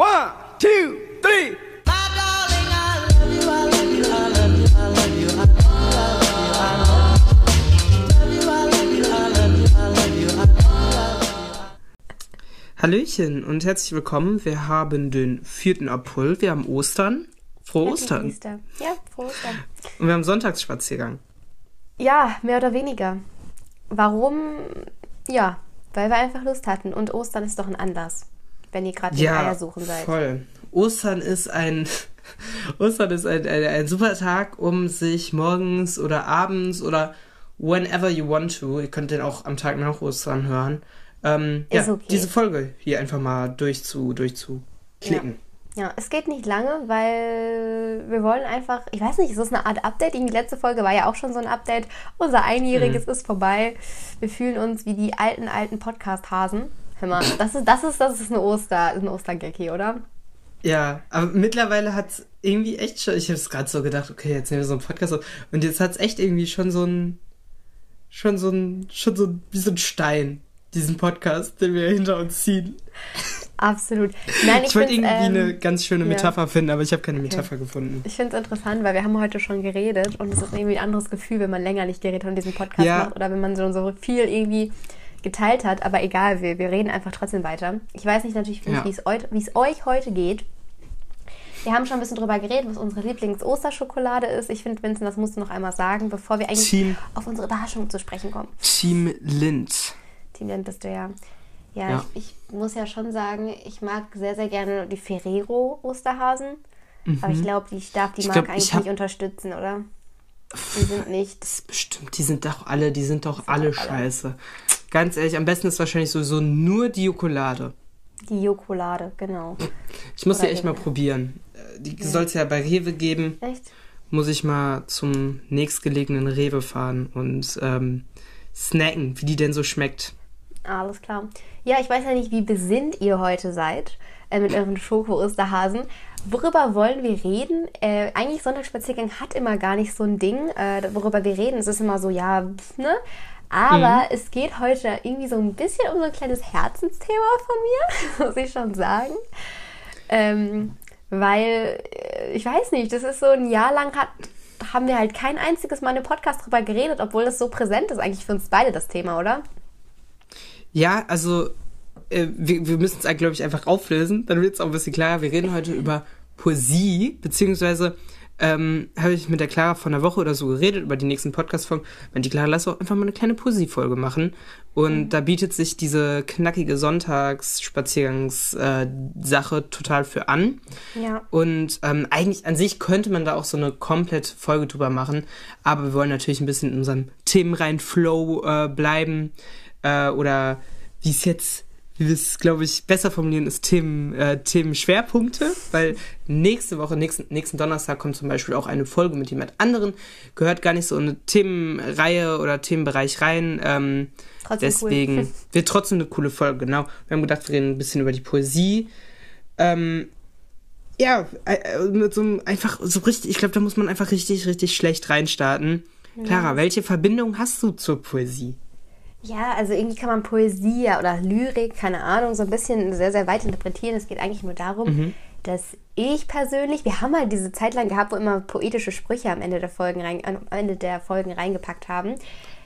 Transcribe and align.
One, 0.00 0.32
two, 0.58 0.96
three. 1.20 1.54
Hallöchen 12.78 13.44
und 13.44 13.66
herzlich 13.66 13.92
willkommen. 13.92 14.42
Wir 14.42 14.68
haben 14.68 15.10
den 15.10 15.44
4. 15.44 15.92
April, 15.92 16.40
wir 16.40 16.52
haben 16.52 16.64
Ostern. 16.64 17.28
Frohe 17.62 17.90
Ostern. 17.90 18.28
Easter. 18.28 18.58
Ja, 18.78 18.94
frohe 19.14 19.26
Ostern. 19.26 19.56
Und 19.98 20.06
wir 20.06 20.14
haben 20.14 20.24
Sonntagsspaziergang. 20.24 21.18
Ja, 21.98 22.36
mehr 22.40 22.56
oder 22.56 22.72
weniger. 22.72 23.18
Warum? 23.90 24.54
Ja, 25.28 25.58
weil 25.92 26.08
wir 26.08 26.16
einfach 26.16 26.42
Lust 26.42 26.66
hatten. 26.66 26.94
Und 26.94 27.12
Ostern 27.12 27.44
ist 27.44 27.58
doch 27.58 27.66
ein 27.66 27.76
Anlass, 27.76 28.30
wenn 28.72 28.86
ihr 28.86 28.92
gerade 28.92 29.16
ja, 29.16 29.48
Eier 29.48 29.54
suchen 29.54 29.84
seid. 29.84 30.04
voll. 30.04 30.46
Ostern 30.70 31.20
ist 31.20 31.50
ein... 31.50 31.86
Ostern 32.78 33.10
ist 33.10 33.26
ein, 33.26 33.46
ein, 33.46 33.64
ein 33.64 33.88
super 33.88 34.14
Tag, 34.14 34.58
um 34.58 34.88
sich 34.88 35.32
morgens 35.32 35.98
oder 35.98 36.26
abends 36.26 36.80
oder 36.80 37.14
whenever 37.58 38.08
you 38.08 38.28
want 38.28 38.58
to, 38.60 38.80
ihr 38.80 38.90
könnt 38.90 39.10
den 39.10 39.20
auch 39.20 39.44
am 39.44 39.56
Tag 39.56 39.78
nach 39.78 40.00
Ostern 40.00 40.46
hören, 40.46 40.82
ähm, 41.22 41.66
ja, 41.70 41.86
okay. 41.86 42.04
diese 42.10 42.28
Folge 42.28 42.74
hier 42.78 42.98
einfach 42.98 43.20
mal 43.20 43.48
durchzu, 43.48 44.14
durchzuklicken. 44.14 45.38
Ja. 45.74 45.82
ja, 45.82 45.92
es 45.96 46.08
geht 46.08 46.28
nicht 46.28 46.46
lange, 46.46 46.84
weil 46.86 48.04
wir 48.08 48.22
wollen 48.22 48.44
einfach, 48.44 48.82
ich 48.90 49.00
weiß 49.00 49.18
nicht, 49.18 49.30
ist 49.30 49.38
das 49.38 49.52
eine 49.52 49.66
Art 49.66 49.84
Update? 49.84 50.14
Die 50.14 50.26
letzte 50.26 50.56
Folge 50.56 50.82
war 50.82 50.94
ja 50.94 51.06
auch 51.06 51.14
schon 51.14 51.32
so 51.32 51.38
ein 51.38 51.46
Update. 51.46 51.86
Unser 52.16 52.44
Einjähriges 52.44 53.06
mhm. 53.06 53.12
ist 53.12 53.26
vorbei. 53.26 53.76
Wir 54.20 54.30
fühlen 54.30 54.56
uns 54.56 54.86
wie 54.86 54.94
die 54.94 55.18
alten, 55.18 55.48
alten 55.48 55.78
Podcast-Hasen. 55.78 56.62
Hör 57.00 57.08
mal, 57.08 57.24
das 57.38 57.54
ist, 57.54 57.64
das 57.64 57.82
ist, 57.82 58.00
das 58.00 58.20
ist 58.20 58.30
eine 58.30 58.40
Oster, 58.40 58.92
ein 58.92 59.08
Ostergecki, 59.08 59.70
oder? 59.70 60.00
Ja, 60.62 61.00
aber 61.08 61.32
mittlerweile 61.32 61.94
hat 61.94 62.10
es 62.10 62.26
irgendwie 62.42 62.76
echt 62.76 63.00
schon, 63.00 63.14
ich 63.14 63.28
habe 63.28 63.34
es 63.34 63.48
gerade 63.48 63.68
so 63.68 63.82
gedacht, 63.82 64.10
okay, 64.10 64.32
jetzt 64.34 64.50
nehmen 64.50 64.62
wir 64.62 64.66
so 64.66 64.74
einen 64.74 64.82
Podcast 64.82 65.14
auf. 65.14 65.24
Und 65.50 65.64
jetzt 65.64 65.80
hat 65.80 65.92
es 65.92 65.96
echt 65.96 66.18
irgendwie 66.18 66.46
schon 66.46 66.70
so 66.70 66.84
ein, 66.84 67.18
schon 68.10 68.36
so 68.36 68.50
ein, 68.50 68.86
schon 68.92 69.16
so 69.16 69.34
wie 69.50 69.58
so 69.58 69.70
ein 69.70 69.78
Stein 69.78 70.42
diesen 70.74 70.96
Podcast, 70.96 71.60
den 71.60 71.74
wir 71.74 71.88
hinter 71.88 72.18
uns 72.18 72.42
ziehen. 72.42 72.76
Absolut. 73.56 74.12
Nein, 74.46 74.62
ich, 74.62 74.68
ich 74.68 74.76
wollte 74.76 74.92
irgendwie 74.92 75.10
ähm, 75.10 75.34
eine 75.34 75.54
ganz 75.54 75.84
schöne 75.84 76.04
Metapher 76.04 76.42
ja. 76.42 76.46
finden, 76.46 76.70
aber 76.70 76.82
ich 76.82 76.92
habe 76.92 77.02
keine 77.02 77.18
okay. 77.18 77.28
Metapher 77.28 77.56
gefunden. 77.56 78.02
Ich 78.04 78.14
finde 78.14 78.36
es 78.36 78.42
interessant, 78.42 78.84
weil 78.84 78.94
wir 78.94 79.02
haben 79.02 79.18
heute 79.18 79.40
schon 79.40 79.62
geredet 79.62 80.20
und 80.20 80.32
es 80.32 80.40
ist 80.40 80.52
irgendwie 80.52 80.78
ein 80.78 80.84
anderes 80.84 81.10
Gefühl, 81.10 81.40
wenn 81.40 81.50
man 81.50 81.62
länger 81.62 81.86
nicht 81.86 82.00
geredet 82.00 82.24
hat 82.24 82.30
und 82.30 82.36
diesen 82.36 82.52
Podcast 82.52 82.86
ja. 82.86 82.98
macht 82.98 83.16
oder 83.16 83.30
wenn 83.30 83.40
man 83.40 83.56
so, 83.56 83.72
so 83.72 83.92
viel 84.00 84.24
irgendwie 84.28 84.72
geteilt 85.22 85.64
hat. 85.64 85.84
Aber 85.84 86.02
egal, 86.02 86.42
wir, 86.42 86.58
wir 86.58 86.70
reden 86.70 86.90
einfach 86.90 87.12
trotzdem 87.12 87.44
weiter. 87.44 87.80
Ich 87.92 88.04
weiß 88.04 88.24
nicht 88.24 88.34
natürlich, 88.34 88.64
ja. 88.64 88.84
wie 88.84 89.38
es 89.38 89.56
euch 89.56 89.86
heute 89.86 90.12
geht. 90.12 90.44
Wir 91.64 91.72
haben 91.72 91.84
schon 91.84 91.98
ein 91.98 92.00
bisschen 92.00 92.16
drüber 92.16 92.38
geredet, 92.38 92.66
was 92.70 92.78
unsere 92.78 93.06
Lieblings-Osterschokolade 93.06 94.26
ist. 94.26 94.48
Ich 94.48 94.62
finde, 94.62 94.82
Vincent, 94.82 95.06
das 95.06 95.16
musst 95.16 95.36
du 95.36 95.40
noch 95.40 95.50
einmal 95.50 95.72
sagen, 95.72 96.08
bevor 96.08 96.38
wir 96.38 96.48
eigentlich 96.48 96.70
Team, 96.70 96.96
auf 97.14 97.26
unsere 97.26 97.46
Überraschung 97.46 97.90
zu 97.90 97.98
sprechen 97.98 98.30
kommen. 98.30 98.48
Team 98.62 99.14
Lind. 99.20 99.94
Team 100.32 100.64
bist 100.64 100.84
du 100.84 100.88
ja. 100.88 101.10
Ja, 101.74 101.90
ja. 101.90 102.04
Ich, 102.14 102.34
ich, 102.48 102.54
muss 102.54 102.74
ja 102.74 102.86
schon 102.86 103.12
sagen, 103.12 103.54
ich 103.64 103.82
mag 103.82 104.04
sehr, 104.14 104.34
sehr 104.34 104.48
gerne 104.48 104.86
die 104.86 104.96
Ferrero 104.96 105.78
Osterhasen. 105.82 106.56
Mhm. 107.04 107.18
Aber 107.22 107.32
ich 107.32 107.42
glaube, 107.42 107.66
ich 107.76 107.92
darf 107.92 108.12
die 108.14 108.22
ich 108.22 108.26
Marke 108.26 108.42
glaub, 108.42 108.52
eigentlich 108.52 108.74
hab... 108.74 108.80
nicht 108.80 108.90
unterstützen, 108.90 109.52
oder? 109.52 109.84
Die 110.52 110.84
sind 110.84 111.08
nicht. 111.08 111.42
Das 111.42 111.50
ist 111.50 111.66
bestimmt, 111.66 112.18
die 112.18 112.22
sind 112.22 112.44
doch 112.44 112.66
alle, 112.66 112.90
die 112.90 113.04
sind 113.04 113.24
doch 113.24 113.36
sind 113.36 113.48
alle, 113.48 113.66
alle 113.66 113.72
scheiße. 113.72 114.34
Ganz 114.90 115.16
ehrlich, 115.16 115.36
am 115.36 115.44
besten 115.44 115.68
ist 115.68 115.78
wahrscheinlich 115.78 116.10
sowieso 116.10 116.40
nur 116.40 116.88
die 116.88 117.04
Jokolade. 117.04 117.72
Die 118.28 118.42
Jokolade, 118.42 119.12
genau. 119.16 119.56
Ich 120.16 120.26
muss 120.26 120.38
Oder 120.38 120.48
die 120.48 120.52
echt 120.52 120.64
mal 120.64 120.74
probieren. 120.74 121.40
Äh, 121.54 121.80
die 121.80 121.96
ja. 121.96 122.06
soll 122.06 122.24
es 122.24 122.34
ja 122.34 122.44
bei 122.44 122.60
Rewe 122.60 122.92
geben. 122.92 123.38
Echt? 123.40 123.62
Muss 124.10 124.28
ich 124.28 124.44
mal 124.44 124.84
zum 124.88 125.40
nächstgelegenen 125.48 126.26
Rewe 126.26 126.60
fahren 126.60 127.10
und 127.14 127.58
ähm, 127.62 128.04
snacken, 128.54 129.14
wie 129.20 129.24
die 129.24 129.36
denn 129.36 129.52
so 129.52 129.62
schmeckt. 129.62 130.14
Alles 130.64 131.00
klar. 131.00 131.28
Ja, 131.64 131.76
ich 131.80 131.88
weiß 131.88 132.04
ja 132.04 132.12
nicht, 132.12 132.30
wie 132.30 132.42
besinnt 132.42 133.00
ihr 133.00 133.20
heute 133.20 133.52
seid 133.52 133.96
äh, 134.28 134.40
mit 134.40 134.52
euren 134.52 134.76
Schoko-Osterhasen. 134.76 135.82
Worüber 136.28 136.74
wollen 136.74 137.02
wir 137.02 137.24
reden? 137.24 137.68
Äh, 137.80 138.10
eigentlich 138.14 138.42
Sonntagsspaziergang 138.42 139.10
hat 139.20 139.34
immer 139.34 139.56
gar 139.56 139.76
nicht 139.76 139.94
so 139.94 140.04
ein 140.04 140.18
Ding, 140.18 140.48
äh, 140.50 140.82
worüber 140.92 141.24
wir 141.24 141.38
reden. 141.38 141.58
Es 141.58 141.66
ist 141.66 141.80
immer 141.80 141.98
so, 141.98 142.10
ja, 142.10 142.42
ne? 142.76 142.96
Aber 143.50 144.04
mhm. 144.04 144.08
es 144.10 144.30
geht 144.30 144.60
heute 144.60 145.00
irgendwie 145.02 145.28
so 145.28 145.36
ein 145.36 145.54
bisschen 145.54 145.90
um 145.92 145.98
so 145.98 146.04
ein 146.04 146.12
kleines 146.12 146.52
Herzensthema 146.52 147.18
von 147.44 147.56
mir, 147.60 148.26
muss 148.26 148.36
ich 148.36 148.52
schon 148.52 148.74
sagen. 148.74 149.14
Ähm, 150.08 150.76
weil, 151.10 151.82
äh, 151.92 152.32
ich 152.32 152.46
weiß 152.46 152.70
nicht, 152.72 152.92
das 152.92 153.02
ist 153.02 153.20
so 153.20 153.26
ein 153.26 153.50
Jahr 153.50 153.74
lang 153.74 153.94
hat, 153.94 154.08
haben 154.72 154.86
wir 154.86 154.98
halt 154.98 155.14
kein 155.14 155.36
einziges 155.36 155.80
Mal 155.80 155.90
in 155.90 155.96
einem 155.96 156.06
Podcast 156.06 156.44
drüber 156.44 156.62
geredet, 156.62 157.00
obwohl 157.00 157.24
das 157.24 157.38
so 157.38 157.48
präsent 157.48 157.90
ist 157.90 157.98
eigentlich 157.98 158.24
für 158.24 158.32
uns 158.32 158.48
beide 158.48 158.70
das 158.70 158.86
Thema, 158.86 159.18
oder? 159.18 159.42
Ja, 160.72 161.04
also 161.08 161.50
äh, 162.10 162.28
wir, 162.36 162.66
wir 162.66 162.78
müssen 162.78 162.98
es, 163.02 163.16
glaube 163.16 163.32
ich, 163.32 163.42
einfach 163.42 163.66
auflösen. 163.66 164.26
Dann 164.26 164.40
wird 164.42 164.54
es 164.54 164.60
auch 164.60 164.66
ein 164.66 164.72
bisschen 164.72 164.92
klarer. 164.92 165.22
Wir 165.22 165.32
reden 165.32 165.52
heute 165.52 165.72
über 165.72 166.06
Poesie, 166.36 167.18
beziehungsweise 167.20 167.96
ähm, 168.40 168.88
habe 168.98 169.12
ich 169.12 169.28
mit 169.28 169.38
der 169.40 169.48
Clara 169.48 169.74
vor 169.74 169.92
einer 169.92 170.00
Woche 170.02 170.20
oder 170.20 170.34
so 170.34 170.46
geredet 170.48 170.82
über 170.82 170.96
die 170.96 171.06
nächsten 171.06 171.32
Podcast-Folgen. 171.32 171.84
Wenn 172.12 172.22
die 172.22 172.30
Clara, 172.30 172.46
lass 172.46 172.66
auch 172.66 172.80
einfach 172.80 172.96
mal 172.96 173.02
eine 173.02 173.12
kleine 173.12 173.34
Poesie-Folge 173.34 173.96
machen. 173.96 174.32
Und 174.72 174.96
mhm. 174.96 175.08
da 175.10 175.20
bietet 175.20 175.52
sich 175.52 175.76
diese 175.76 176.22
knackige 176.22 176.78
Sonntagsspaziergangs-Sache 176.78 179.56
äh, 179.56 179.62
total 179.70 180.04
für 180.04 180.28
an. 180.28 180.60
Ja. 181.00 181.22
Und 181.30 181.80
ähm, 181.82 182.06
eigentlich 182.10 182.46
an 182.46 182.56
sich 182.56 182.78
könnte 182.78 183.10
man 183.10 183.24
da 183.24 183.34
auch 183.34 183.44
so 183.44 183.56
eine 183.56 183.72
komplett 183.72 184.26
Folge 184.26 184.66
drüber 184.66 184.90
machen. 184.90 185.24
Aber 185.62 185.84
wir 185.84 185.92
wollen 185.92 186.10
natürlich 186.10 186.40
ein 186.40 186.46
bisschen 186.46 186.72
in 186.72 186.78
unserem 186.78 187.08
Themenrein 187.24 187.78
Flow 187.78 188.42
äh, 188.44 188.66
bleiben 188.68 189.32
äh, 189.82 190.08
oder 190.08 190.58
wie 191.02 191.10
es 191.10 191.24
jetzt, 191.24 191.64
wie 192.00 192.06
wir 192.06 192.14
es, 192.14 192.38
glaube 192.38 192.64
ich, 192.64 192.84
besser 192.86 193.10
formulieren, 193.10 193.46
ist 193.46 193.62
Themen, 193.62 194.14
äh, 194.14 194.42
Themenschwerpunkte, 194.42 195.52
weil 195.70 195.96
nächste 196.26 196.78
Woche, 196.78 196.96
nächsten, 196.96 197.26
nächsten 197.28 197.58
Donnerstag 197.58 197.98
kommt 197.98 198.16
zum 198.16 198.26
Beispiel 198.26 198.54
auch 198.54 198.66
eine 198.66 198.86
Folge 198.86 199.16
mit 199.16 199.30
jemand 199.30 199.52
anderen, 199.58 199.92
gehört 200.34 200.62
gar 200.62 200.72
nicht 200.72 200.86
so 200.86 200.96
eine 200.96 201.16
Themenreihe 201.26 202.38
oder 202.38 202.62
Themenbereich 202.62 203.20
rein. 203.20 203.60
Ähm, 203.62 204.08
trotzdem 204.42 204.66
deswegen 204.66 205.18
cool. 205.18 205.28
wird 205.52 205.68
trotzdem 205.68 205.98
eine 205.98 206.06
coole 206.06 206.30
Folge, 206.30 206.64
genau. 206.64 206.86
Wir 207.06 207.16
haben 207.16 207.22
gedacht, 207.22 207.46
wir 207.46 207.56
reden 207.56 207.72
ein 207.72 207.78
bisschen 207.78 208.00
über 208.00 208.12
die 208.12 208.22
Poesie. 208.22 208.88
Ähm, 209.58 210.08
ja, 210.98 211.28
äh, 211.44 211.56
äh, 211.56 211.88
mit 211.90 212.14
so 212.14 212.22
einem 212.22 212.40
einfach 212.46 212.80
so 212.82 213.00
richtig, 213.00 213.30
ich 213.30 213.36
glaube, 213.36 213.52
da 213.52 213.60
muss 213.60 213.76
man 213.76 213.88
einfach 213.88 214.10
richtig, 214.10 214.46
richtig 214.46 214.74
schlecht 214.74 215.10
reinstarten. 215.10 215.82
Ja. 216.16 216.22
Clara, 216.24 216.56
welche 216.56 216.82
Verbindung 216.82 217.36
hast 217.36 217.62
du 217.62 217.72
zur 217.72 218.00
Poesie? 218.00 218.54
Ja, 219.22 219.54
also 219.54 219.74
irgendwie 219.74 219.96
kann 219.96 220.08
man 220.08 220.22
Poesie 220.22 220.88
oder 220.98 221.18
Lyrik, 221.18 221.76
keine 221.76 222.02
Ahnung, 222.02 222.34
so 222.34 222.42
ein 222.42 222.50
bisschen 222.50 222.94
sehr, 222.94 223.12
sehr 223.12 223.26
weit 223.26 223.44
interpretieren. 223.44 223.96
Es 223.96 224.08
geht 224.08 224.18
eigentlich 224.18 224.42
nur 224.42 224.54
darum, 224.54 224.88
mhm. 224.88 225.14
dass 225.42 225.76
ich 225.94 226.26
persönlich, 226.26 226.86
wir 226.86 227.02
haben 227.02 227.14
halt 227.14 227.30
diese 227.30 227.52
Zeit 227.52 227.74
lang 227.74 227.88
gehabt, 227.88 228.12
wo 228.12 228.16
immer 228.16 228.40
poetische 228.40 228.92
Sprüche 228.92 229.30
am 229.30 229.42
Ende 229.42 229.60
der 229.60 229.68
Folgen, 229.68 230.00
rein, 230.00 230.22
am 230.24 230.38
Ende 230.50 230.76
der 230.76 231.00
Folgen 231.00 231.32
reingepackt 231.32 231.88
haben. 231.88 232.14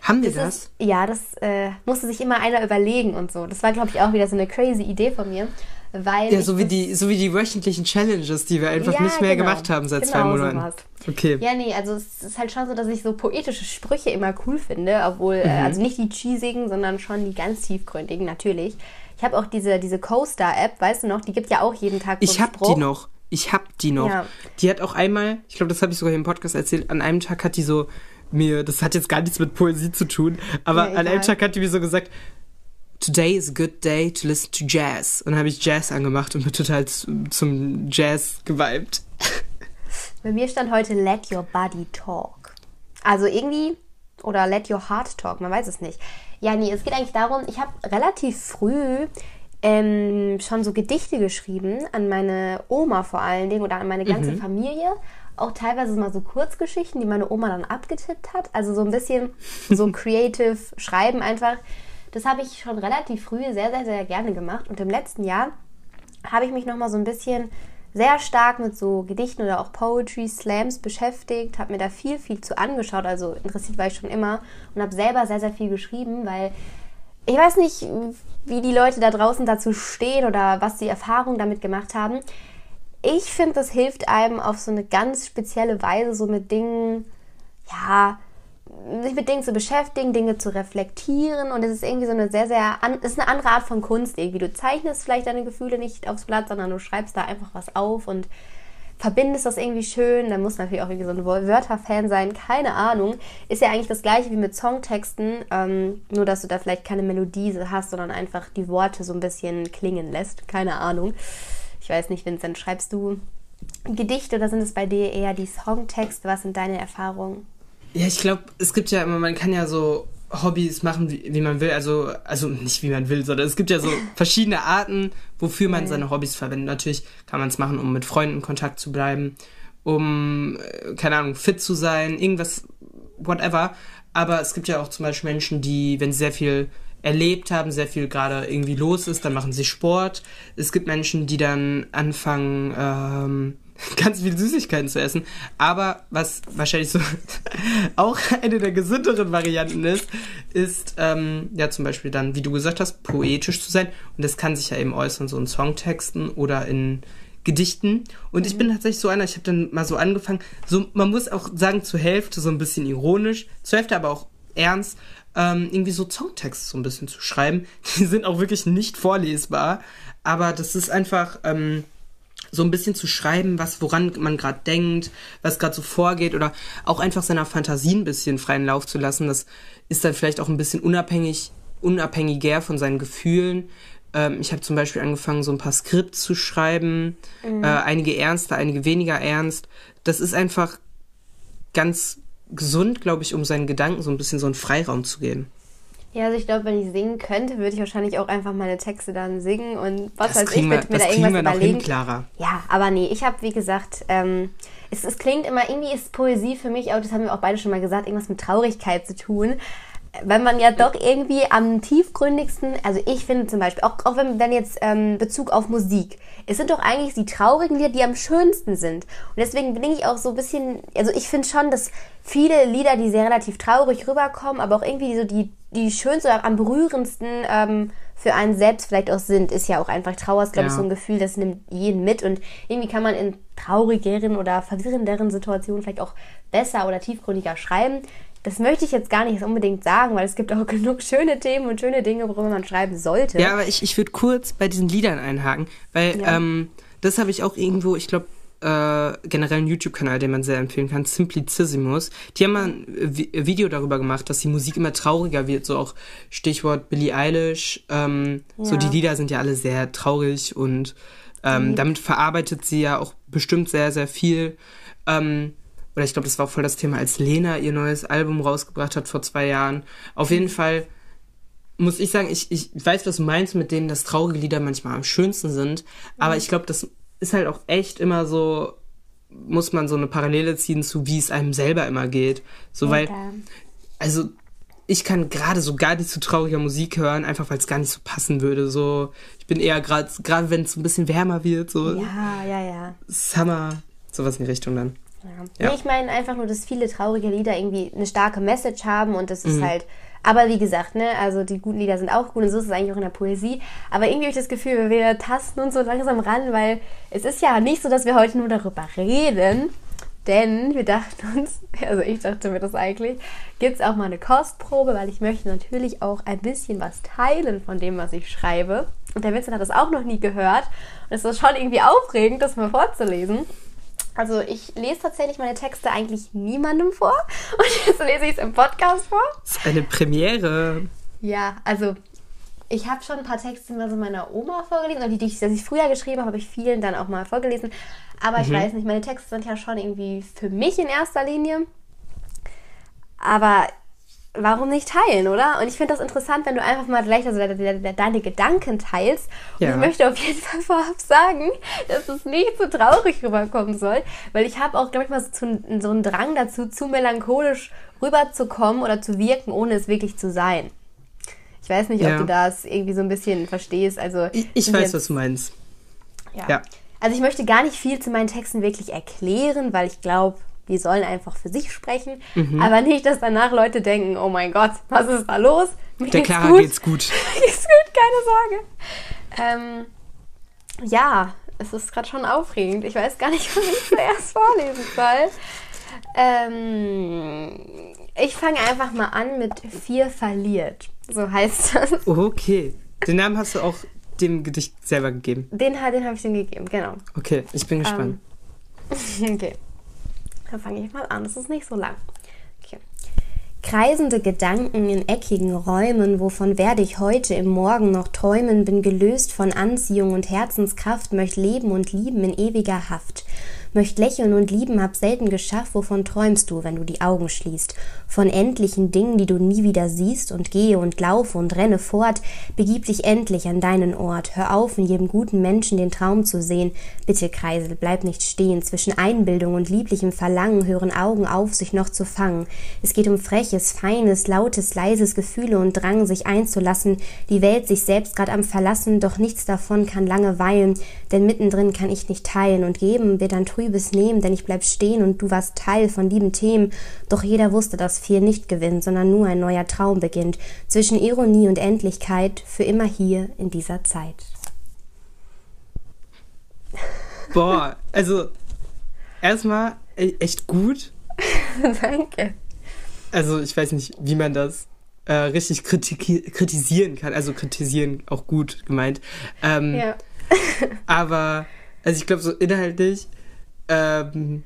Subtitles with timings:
[0.05, 0.57] Haben wir das?
[0.57, 3.47] Ist, ja, das äh, musste sich immer einer überlegen und so.
[3.47, 5.49] Das war, glaube ich, auch wieder so eine crazy Idee von mir.
[5.93, 9.21] Weil ja, so wie, die, so wie die wöchentlichen Challenges, die wir einfach ja, nicht
[9.21, 10.59] mehr genau, gemacht haben seit genau zwei Monaten.
[10.59, 10.75] Sowas.
[11.09, 11.39] Okay.
[11.41, 14.59] Ja, nee, also es ist halt schon so, dass ich so poetische Sprüche immer cool
[14.59, 15.51] finde, obwohl, äh, mhm.
[15.51, 18.77] äh, also nicht die cheesigen, sondern schon die ganz tiefgründigen, natürlich.
[19.17, 22.19] Ich habe auch diese, diese Coaster-App, weißt du noch, die gibt ja auch jeden Tag
[22.21, 23.09] so Ich habe die noch.
[23.31, 24.11] Ich hab die noch.
[24.11, 24.27] Ja.
[24.59, 27.01] Die hat auch einmal, ich glaube, das habe ich sogar hier im Podcast erzählt, an
[27.01, 27.87] einem Tag hat die so
[28.33, 31.43] mir, das hat jetzt gar nichts mit Poesie zu tun, aber ja, an einem Tag
[31.43, 32.11] hat die mir so gesagt,
[33.01, 35.21] Today is a good day to listen to Jazz.
[35.21, 39.03] Und dann habe ich Jazz angemacht und bin total zum Jazz geweibt.
[40.23, 42.55] Bei mir stand heute Let Your Body Talk.
[43.03, 43.77] Also irgendwie,
[44.23, 45.99] oder Let Your Heart Talk, man weiß es nicht.
[46.41, 49.07] Ja, nee, es geht eigentlich darum, ich habe relativ früh
[49.61, 54.33] ähm, schon so Gedichte geschrieben, an meine Oma vor allen Dingen oder an meine ganze
[54.33, 54.39] mhm.
[54.39, 54.93] Familie.
[55.37, 58.51] Auch teilweise mal so Kurzgeschichten, die meine Oma dann abgetippt hat.
[58.53, 59.35] Also so ein bisschen
[59.69, 61.57] so creative Schreiben einfach.
[62.13, 64.69] Das habe ich schon relativ früh sehr, sehr, sehr gerne gemacht.
[64.69, 65.49] Und im letzten Jahr
[66.31, 67.51] habe ich mich nochmal so ein bisschen
[67.93, 72.41] sehr stark mit so Gedichten oder auch Poetry, Slams beschäftigt, habe mir da viel, viel
[72.41, 73.07] zu angeschaut.
[73.07, 74.41] Also interessiert war ich schon immer
[74.75, 76.51] und habe selber sehr, sehr viel geschrieben, weil
[77.27, 77.87] ich weiß nicht,
[78.45, 82.21] wie die Leute da draußen dazu stehen oder was die Erfahrungen damit gemacht haben.
[83.05, 87.05] Ich finde, das hilft einem auf so eine ganz spezielle Weise, so mit Dingen,
[87.71, 88.19] ja,
[89.03, 92.47] sich mit Dingen zu beschäftigen, Dinge zu reflektieren und es ist irgendwie so eine sehr,
[92.47, 94.39] sehr, an, ist eine andere Art von Kunst irgendwie.
[94.39, 98.09] Du zeichnest vielleicht deine Gefühle nicht aufs Blatt, sondern du schreibst da einfach was auf
[98.09, 98.27] und
[98.99, 100.31] verbindest das irgendwie schön.
[100.31, 103.17] Da muss natürlich auch irgendwie so ein Wörterfan sein, keine Ahnung.
[103.51, 107.03] Ist ja eigentlich das gleiche wie mit Songtexten, ähm, nur dass du da vielleicht keine
[107.03, 111.13] Melodie hast, sondern einfach die Worte so ein bisschen klingen lässt, keine Ahnung.
[111.85, 113.21] Ich weiß nicht, Vincent, schreibst du
[113.85, 116.27] Gedichte oder sind es bei dir eher die Songtexte?
[116.27, 117.47] Was sind deine Erfahrungen?
[117.93, 121.43] Ja, ich glaube, es gibt ja immer, man kann ja so Hobbys machen, wie, wie,
[121.43, 121.73] man will.
[121.73, 125.87] Also, also nicht wie man will, sondern es gibt ja so verschiedene Arten, wofür man
[125.87, 126.67] seine Hobbys verwendet.
[126.67, 129.37] Natürlich kann man es machen, um mit Freunden in Kontakt zu bleiben,
[129.83, 132.67] um, äh, keine Ahnung, fit zu sein, irgendwas,
[133.19, 133.75] whatever.
[134.15, 136.71] Aber es gibt ja auch zum Beispiel Menschen, die, wenn sie sehr viel
[137.05, 140.23] erlebt haben, sehr viel gerade irgendwie los ist, dann machen sie Sport.
[140.57, 143.57] Es gibt Menschen, die dann anfangen, ähm,
[143.97, 145.25] ganz viel Süßigkeiten zu essen.
[145.59, 147.01] Aber was wahrscheinlich so
[147.97, 150.09] auch eine der gesünderen Varianten ist,
[150.55, 153.89] ist ähm, ja zum Beispiel dann, wie du gesagt hast, poetisch zu sein.
[154.17, 157.03] Und das kann sich ja eben äußern, so in Songtexten oder in
[157.45, 158.05] Gedichten.
[158.33, 161.29] Und ich bin tatsächlich so einer, ich habe dann mal so angefangen, so man muss
[161.29, 164.99] auch sagen, zur Hälfte so ein bisschen ironisch, zur Hälfte aber auch ernst,
[165.37, 167.67] ähm, irgendwie so Songtexte so ein bisschen zu schreiben.
[167.97, 169.81] Die sind auch wirklich nicht vorlesbar,
[170.23, 171.41] aber das ist einfach.
[171.45, 171.85] Ähm,
[172.51, 175.11] so ein bisschen zu schreiben, was woran man gerade denkt,
[175.43, 176.53] was gerade so vorgeht oder
[176.85, 179.27] auch einfach seiner Fantasie ein bisschen freien Lauf zu lassen.
[179.27, 179.47] Das
[179.89, 183.69] ist dann vielleicht auch ein bisschen unabhängig, unabhängiger von seinen Gefühlen.
[184.13, 187.17] Ähm, ich habe zum Beispiel angefangen, so ein paar Skripts zu schreiben,
[187.47, 187.65] mhm.
[187.65, 189.69] äh, einige ernster, einige weniger ernst.
[190.05, 190.79] Das ist einfach
[191.73, 195.51] ganz gesund, glaube ich, um seinen Gedanken so ein bisschen so einen Freiraum zu geben.
[196.15, 199.13] Ja, also ich glaube, wenn ich singen könnte, würde ich wahrscheinlich auch einfach meine Texte
[199.13, 201.75] dann singen und was weiß ich, würde mir da irgendwas wir überlegen.
[201.75, 202.25] Hin, Clara.
[202.39, 204.51] Ja, aber nee, ich habe, wie gesagt, ähm,
[204.93, 207.59] es, es klingt immer, irgendwie ist Poesie für mich auch, das haben wir auch beide
[207.59, 209.55] schon mal gesagt, irgendwas mit Traurigkeit zu tun
[210.23, 214.39] wenn man ja doch irgendwie am tiefgründigsten, also ich finde zum Beispiel, auch, auch wenn,
[214.39, 218.15] wenn jetzt ähm, Bezug auf Musik, es sind doch eigentlich die traurigen Lieder, die am
[218.15, 219.05] schönsten sind.
[219.05, 221.91] Und deswegen bin ich auch so ein bisschen, also ich finde schon, dass
[222.23, 226.45] viele Lieder, die sehr relativ traurig rüberkommen, aber auch irgendwie so die, die schönsten oder
[226.45, 227.91] am berührendsten ähm,
[228.25, 230.73] für einen selbst vielleicht auch sind, ist ja auch einfach Trauer, ist glaube ja.
[230.73, 234.63] ich so ein Gefühl, das nimmt jeden mit und irgendwie kann man in traurigeren oder
[234.63, 236.15] verwirrenderen Situationen vielleicht auch
[236.51, 238.01] besser oder tiefgründiger schreiben.
[238.43, 241.69] Das möchte ich jetzt gar nicht unbedingt sagen, weil es gibt auch genug schöne Themen
[241.69, 243.39] und schöne Dinge, worüber man schreiben sollte.
[243.39, 246.39] Ja, aber ich, ich würde kurz bei diesen Liedern einhaken, weil ja.
[246.39, 246.71] ähm,
[247.03, 248.25] das habe ich auch irgendwo, ich glaube,
[248.65, 252.09] äh, generell einen YouTube-Kanal, den man sehr empfehlen kann, Simplicissimus.
[252.37, 255.77] Die haben mal ein Vi Video darüber gemacht, dass die Musik immer trauriger wird, so
[255.77, 255.95] auch
[256.31, 257.85] Stichwort Billie Eilish.
[257.91, 258.65] Ähm, ja.
[258.65, 260.95] So die Lieder sind ja alle sehr traurig und
[261.43, 261.75] ähm, mhm.
[261.75, 264.57] damit verarbeitet sie ja auch bestimmt sehr, sehr viel.
[265.07, 265.53] Ähm,
[265.95, 268.97] oder ich glaube, das war auch voll das Thema, als Lena ihr neues Album rausgebracht
[268.97, 269.83] hat vor zwei Jahren.
[270.15, 270.87] Auf jeden Fall
[271.77, 274.95] muss ich sagen, ich, ich weiß, was du meinst mit denen, dass traurige Lieder manchmal
[274.95, 275.85] am schönsten sind.
[276.17, 276.39] Aber mhm.
[276.39, 276.89] ich glaube, das
[277.21, 278.75] ist halt auch echt immer so,
[279.29, 282.43] muss man so eine Parallele ziehen zu, wie es einem selber immer geht.
[282.73, 283.09] So, weil,
[283.99, 284.29] also,
[284.87, 287.91] ich kann gerade so gar nicht zu trauriger Musik hören, einfach weil es gar nicht
[287.91, 288.71] so passen würde.
[288.71, 291.95] So, ich bin eher gerade, gerade wenn es ein bisschen wärmer wird, so.
[291.95, 292.95] Ja, ja, ja.
[293.09, 294.97] Summer, sowas in die Richtung dann.
[295.59, 295.69] Ja.
[295.71, 299.31] Nee, ich meine einfach nur, dass viele traurige Lieder irgendwie eine starke Message haben und
[299.31, 299.65] das ist mhm.
[299.65, 299.87] halt.
[300.25, 302.71] Aber wie gesagt, ne, also die guten Lieder sind auch gut und so ist es
[302.71, 303.61] eigentlich auch in der Poesie.
[303.91, 307.43] Aber irgendwie habe ich das Gefühl, wir tasten uns so langsam ran, weil es ist
[307.43, 309.71] ja nicht so, dass wir heute nur darüber reden.
[310.27, 313.21] Denn wir dachten uns, also ich dachte mir das eigentlich,
[313.59, 317.63] gibt es auch mal eine Kostprobe, weil ich möchte natürlich auch ein bisschen was teilen
[317.63, 318.89] von dem, was ich schreibe.
[319.15, 320.65] Und der Vincent hat das auch noch nie gehört.
[321.11, 323.41] Und es ist schon irgendwie aufregend, das mal vorzulesen.
[324.15, 327.15] Also ich lese tatsächlich meine Texte eigentlich niemandem vor
[327.59, 329.23] und jetzt lese ich es im Podcast vor.
[329.43, 330.87] Das ist eine Premiere.
[331.21, 331.95] Ja, also
[332.69, 335.39] ich habe schon ein paar Texte mal so meiner Oma vorgelesen und die, die ich,
[335.39, 337.71] die ich früher geschrieben habe, habe ich vielen dann auch mal vorgelesen.
[338.23, 338.55] Aber ich mhm.
[338.55, 341.67] weiß nicht, meine Texte sind ja schon irgendwie für mich in erster Linie.
[343.19, 343.67] Aber
[344.37, 345.61] warum nicht teilen, oder?
[345.61, 349.29] Und ich finde das interessant, wenn du einfach mal gleich also deine Gedanken teilst.
[349.59, 349.71] Und ja.
[349.71, 351.51] ich möchte auf jeden Fall vorab sagen,
[351.89, 355.59] dass es nicht so traurig rüberkommen soll, weil ich habe auch, glaube ich, mal so,
[355.81, 357.71] so einen Drang dazu, zu melancholisch
[358.03, 360.71] rüberzukommen oder zu wirken, ohne es wirklich zu sein.
[361.63, 362.13] Ich weiß nicht, ja.
[362.13, 363.99] ob du das irgendwie so ein bisschen verstehst.
[363.99, 365.55] Also ich, ich weiß, was du meinst.
[366.35, 366.45] Ja.
[366.49, 366.63] Ja.
[367.01, 370.39] Also ich möchte gar nicht viel zu meinen Texten wirklich erklären, weil ich glaube,
[370.69, 372.23] die sollen einfach für sich sprechen.
[372.35, 372.61] Mhm.
[372.61, 375.69] Aber nicht, dass danach Leute denken, oh mein Gott, was ist da los?
[375.99, 376.61] Mir Der geht's Clara gut.
[376.61, 376.99] geht's gut.
[377.41, 379.87] geht's gut, keine Sorge.
[379.87, 379.87] Ähm,
[380.89, 382.85] ja, es ist gerade schon aufregend.
[382.85, 385.31] Ich weiß gar nicht, was ich zuerst vorlesen soll.
[386.17, 387.61] Ähm,
[388.21, 389.53] ich fange einfach mal an mit
[389.85, 390.89] vier verliert.
[391.09, 392.07] So heißt das.
[392.07, 392.75] Okay.
[393.07, 393.75] Den Namen hast du auch
[394.21, 395.49] dem Gedicht selber gegeben.
[395.51, 396.95] Den, den habe ich dem gegeben, genau.
[397.17, 398.19] Okay, ich bin gespannt.
[399.23, 399.55] Okay.
[400.51, 401.25] Dann fange ich mal an.
[401.25, 401.95] Das ist nicht so lang.
[402.63, 402.79] Okay.
[403.63, 409.33] Kreisende Gedanken in eckigen Räumen, wovon werde ich heute im Morgen noch träumen, bin gelöst
[409.33, 413.25] von Anziehung und Herzenskraft, möcht leben und lieben in ewiger Haft.
[413.77, 417.75] Möcht lächeln und lieben, hab selten geschafft, wovon träumst du, wenn du die Augen schließt?
[418.07, 422.23] Von endlichen Dingen, die du nie wieder siehst, und gehe und laufe und renne fort,
[422.55, 426.41] begib dich endlich an deinen Ort, hör auf, in jedem guten Menschen den Traum zu
[426.41, 426.71] sehen.
[427.05, 431.89] Bitte, Kreisel, bleib nicht stehen, zwischen Einbildung und lieblichem Verlangen hören Augen auf, sich noch
[431.89, 432.47] zu fangen.
[432.81, 437.83] Es geht um freches, feines, lautes, leises Gefühle und Drang, sich einzulassen, die Welt sich
[437.83, 440.75] selbst grad am Verlassen, doch nichts davon kann lange weilen,
[441.11, 444.65] denn mittendrin kann ich nicht teilen und geben wird ein trübes Nehmen, denn ich bleib
[444.65, 446.73] stehen und du warst Teil von lieben Themen,
[447.09, 451.49] doch jeder wusste, dass viel nicht gewinnt, sondern nur ein neuer Traum beginnt, zwischen Ironie
[451.49, 454.17] und Endlichkeit, für immer hier in dieser Zeit.
[457.33, 458.29] Boah, also
[459.23, 460.93] erstmal e- echt gut.
[461.81, 462.35] Danke.
[463.13, 464.67] Also ich weiß nicht, wie man das
[465.07, 467.13] äh, richtig kritisieren kann.
[467.13, 469.01] Also kritisieren auch gut gemeint.
[469.43, 469.97] Ähm, Ja.
[470.87, 471.47] Aber,
[471.85, 473.09] also ich glaube, so inhaltlich
[473.69, 474.43] ähm,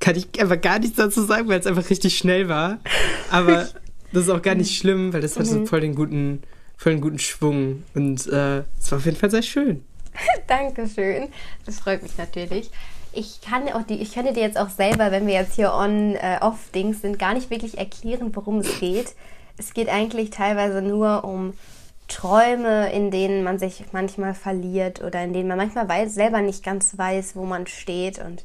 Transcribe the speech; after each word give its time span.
kann 0.00 0.16
ich 0.16 0.40
einfach 0.40 0.60
gar 0.60 0.78
nichts 0.78 0.96
dazu 0.96 1.22
sagen, 1.22 1.48
weil 1.48 1.60
es 1.60 1.66
einfach 1.66 1.88
richtig 1.88 2.18
schnell 2.18 2.48
war. 2.48 2.78
Aber 3.30 3.68
das 4.12 4.24
ist 4.24 4.30
auch 4.30 4.42
gar 4.42 4.54
nicht 4.54 4.76
schlimm, 4.76 5.12
weil 5.12 5.20
das 5.20 5.38
hat 5.38 5.46
so 5.46 5.64
voll 5.64 5.80
den 5.80 5.94
guten, 5.94 6.42
voll 6.76 6.92
den 6.92 7.00
guten 7.00 7.18
Schwung. 7.18 7.84
Und 7.94 8.26
äh, 8.26 8.64
es 8.78 8.90
war 8.90 8.98
auf 8.98 9.04
jeden 9.04 9.16
Fall 9.16 9.30
sehr 9.30 9.42
schön. 9.42 9.84
Dankeschön. 10.46 11.28
Das 11.64 11.80
freut 11.80 12.02
mich 12.02 12.18
natürlich. 12.18 12.70
Ich 13.12 13.40
kann 13.42 13.68
auch 13.68 13.82
die, 13.82 14.00
ich 14.00 14.14
könnte 14.14 14.32
dir 14.32 14.42
jetzt 14.42 14.58
auch 14.58 14.70
selber, 14.70 15.10
wenn 15.10 15.26
wir 15.26 15.34
jetzt 15.34 15.54
hier 15.54 15.72
on 15.72 16.14
äh, 16.16 16.38
off 16.40 16.70
Dings 16.74 17.02
sind, 17.02 17.18
gar 17.18 17.34
nicht 17.34 17.50
wirklich 17.50 17.78
erklären, 17.78 18.34
worum 18.34 18.58
es 18.58 18.80
geht. 18.80 19.14
Es 19.58 19.74
geht 19.74 19.88
eigentlich 19.88 20.30
teilweise 20.30 20.80
nur 20.80 21.24
um 21.24 21.52
Träume, 22.08 22.92
in 22.92 23.10
denen 23.10 23.42
man 23.42 23.58
sich 23.58 23.84
manchmal 23.92 24.34
verliert 24.34 25.02
oder 25.02 25.22
in 25.24 25.32
denen 25.32 25.48
man 25.48 25.56
manchmal 25.58 25.88
weiß, 25.88 26.14
selber 26.14 26.40
nicht 26.42 26.62
ganz 26.64 26.96
weiß, 26.98 27.36
wo 27.36 27.44
man 27.44 27.66
steht 27.66 28.18
und 28.18 28.44